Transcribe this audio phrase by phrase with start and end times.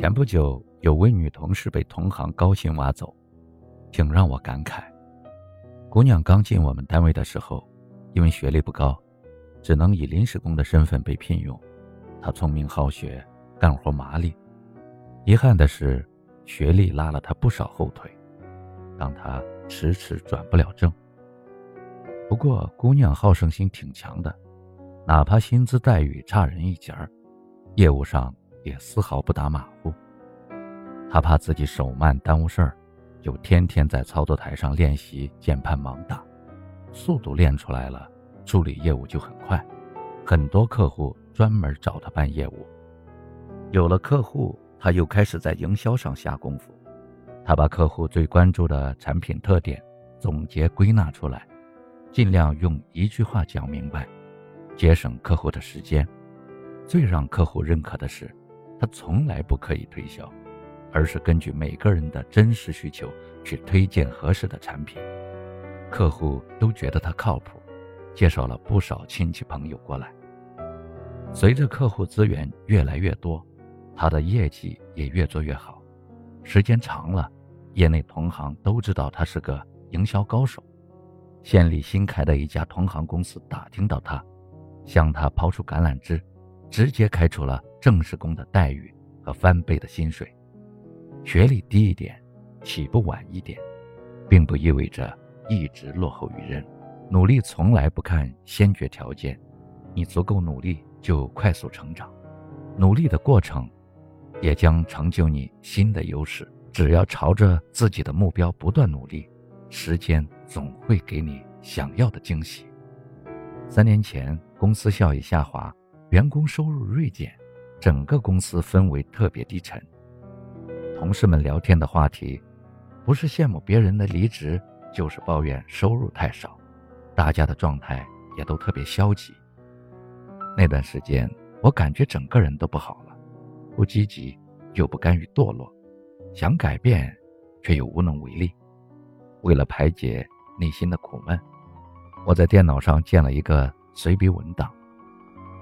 [0.00, 3.14] 前不久，有位女同事被同行高薪挖走，
[3.92, 4.82] 挺让我感慨。
[5.90, 7.62] 姑娘刚进我们单位的时候，
[8.14, 8.98] 因为学历不高，
[9.60, 11.60] 只能以临时工的身份被聘用。
[12.22, 13.22] 她聪明好学，
[13.58, 14.34] 干活麻利。
[15.26, 16.02] 遗憾的是，
[16.46, 18.10] 学历拉了她不少后腿，
[18.96, 19.38] 让她
[19.68, 20.90] 迟迟转不了正。
[22.26, 24.34] 不过，姑娘好胜心挺强的，
[25.06, 27.06] 哪怕薪资待遇差人一截儿，
[27.74, 28.34] 业务上。
[28.62, 29.92] 也丝毫不打马虎。
[31.10, 32.76] 他怕自己手慢耽误事儿，
[33.20, 36.24] 就天天在操作台上练习键盘盲打，
[36.92, 38.08] 速度练出来了，
[38.44, 39.64] 处理业务就很快。
[40.24, 42.66] 很多客户专门找他办业务。
[43.72, 46.72] 有了客户，他又开始在营销上下功夫。
[47.44, 49.82] 他把客户最关注的产品特点
[50.18, 51.44] 总结归纳出来，
[52.12, 54.06] 尽量用一句话讲明白，
[54.76, 56.06] 节省客户的时间。
[56.86, 58.32] 最让客户认可的是。
[58.80, 60.26] 他从来不刻意推销，
[60.90, 63.08] 而是根据每个人的真实需求
[63.44, 64.96] 去推荐合适的产品。
[65.90, 67.60] 客户都觉得他靠谱，
[68.14, 70.10] 介绍了不少亲戚朋友过来。
[71.32, 73.44] 随着客户资源越来越多，
[73.94, 75.82] 他的业绩也越做越好。
[76.42, 77.30] 时间长了，
[77.74, 80.64] 业内同行都知道他是个营销高手。
[81.42, 84.24] 县里新开的一家同行公司打听到他，
[84.86, 86.18] 向他抛出橄榄枝。
[86.70, 88.92] 直接开除了正式工的待遇
[89.22, 90.30] 和翻倍的薪水，
[91.24, 92.20] 学历低一点，
[92.62, 93.58] 起步晚一点，
[94.28, 95.16] 并不意味着
[95.48, 96.64] 一直落后于人。
[97.08, 99.40] 努力从来不看先决条件，
[99.94, 102.12] 你足够努力就快速成长，
[102.76, 103.68] 努力的过程
[104.42, 106.46] 也将成就你新的优势。
[106.72, 109.28] 只要朝着自己的目标不断努力，
[109.70, 112.64] 时间总会给你想要的惊喜。
[113.68, 115.74] 三年前，公司效益下滑。
[116.10, 117.32] 员工收入锐减，
[117.80, 119.82] 整个公司氛围特别低沉。
[120.98, 122.40] 同事们聊天的话题，
[123.06, 124.60] 不是羡慕别人的离职，
[124.92, 126.58] 就是抱怨收入太少。
[127.14, 128.06] 大家的状态
[128.36, 129.32] 也都特别消极。
[130.56, 131.28] 那段时间，
[131.62, 133.16] 我感觉整个人都不好了，
[133.74, 134.38] 不积极
[134.74, 135.72] 又不甘于堕落，
[136.34, 137.16] 想改变，
[137.62, 138.52] 却又无能为力。
[139.40, 140.26] 为了排解
[140.58, 141.40] 内心的苦闷，
[142.26, 144.70] 我在电脑上建了一个随笔文档。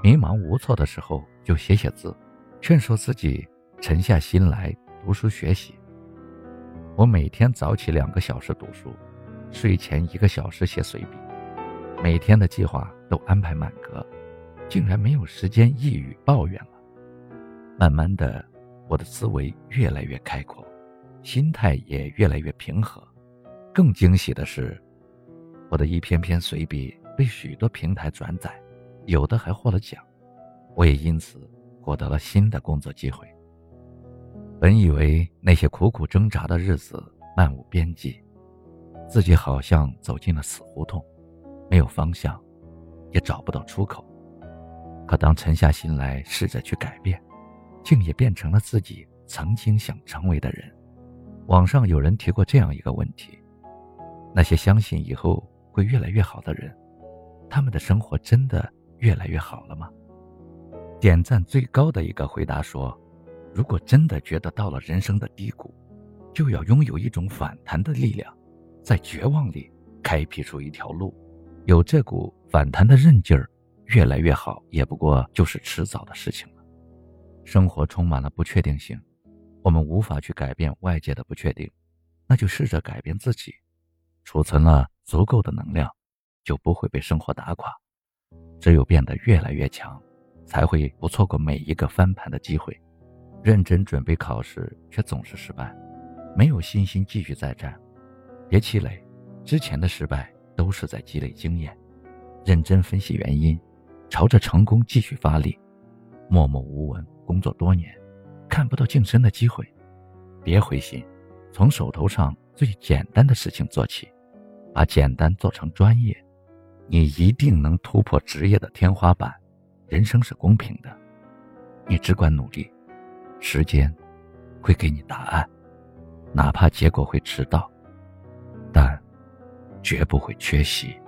[0.03, 2.15] 迷茫无措的时候，就写写字，
[2.61, 3.47] 劝说自己
[3.81, 5.75] 沉下心来读书学习。
[6.97, 8.95] 我每天早起两个小时读书，
[9.51, 11.17] 睡前一个小时写随笔，
[12.03, 14.05] 每天的计划都安排满格，
[14.69, 16.71] 竟然没有时间抑郁抱怨了。
[17.77, 18.45] 慢慢的，
[18.89, 20.65] 我的思维越来越开阔，
[21.23, 23.03] 心态也越来越平和。
[23.75, 24.81] 更惊喜的是，
[25.71, 28.53] 我的一篇篇随笔被许多平台转载。
[29.09, 30.05] 有的还获了奖，
[30.77, 31.41] 我也因此
[31.81, 33.27] 获得了新的工作机会。
[34.61, 37.03] 本以为那些苦苦挣扎的日子
[37.35, 38.23] 漫无边际，
[39.09, 41.03] 自己好像走进了死胡同，
[41.71, 42.39] 没有方向，
[43.11, 44.05] 也找不到出口。
[45.07, 47.19] 可当沉下心来试着去改变，
[47.83, 50.71] 竟也变成了自己曾经想成为的人。
[51.47, 53.39] 网上有人提过这样一个问题：
[54.35, 55.43] 那些相信以后
[55.73, 56.77] 会越来越好的人，
[57.49, 58.71] 他们的生活真的？
[58.99, 59.91] 越来越好了吗？
[61.01, 62.99] 点赞最高的一个回答说
[63.55, 65.73] ：“如果真的觉得到了人生的低谷，
[66.35, 68.37] 就要拥有一种反弹的力量，
[68.83, 69.71] 在绝望里
[70.03, 71.15] 开辟出一条路。
[71.67, 73.49] 有这股反弹的韧劲儿，
[73.87, 76.65] 越来越好也不过就是迟早的事情了。
[77.45, 79.01] 生活充满了不确定性，
[79.63, 81.71] 我们无法去改变外界的不确定，
[82.27, 83.55] 那就试着改变自己。
[84.25, 85.89] 储存了足够的能量，
[86.43, 87.73] 就不会被生活打垮。”
[88.61, 90.01] 只有变得越来越强，
[90.45, 92.79] 才会不错过每一个翻盘的机会。
[93.43, 95.75] 认真准备考试却总是失败，
[96.37, 97.79] 没有信心继续再战。
[98.49, 99.01] 别气馁，
[99.45, 101.77] 之前的失败都是在积累经验。
[102.45, 103.59] 认真分析原因，
[104.09, 105.59] 朝着成功继续发力。
[106.29, 107.95] 默默无闻工作多年，
[108.49, 109.65] 看不到晋升的机会，
[110.43, 111.05] 别灰心，
[111.53, 114.09] 从手头上最简单的事情做起，
[114.75, 116.17] 把简单做成专业。
[116.89, 119.33] 你一定能突破职业的天花板，
[119.89, 120.91] 人生是公平的，
[121.87, 122.71] 你只管努力，
[123.41, 123.95] 时间
[124.63, 125.49] 会给你答案，
[126.33, 127.71] 哪怕结果会迟到，
[128.73, 128.99] 但
[129.83, 130.99] 绝不会缺席。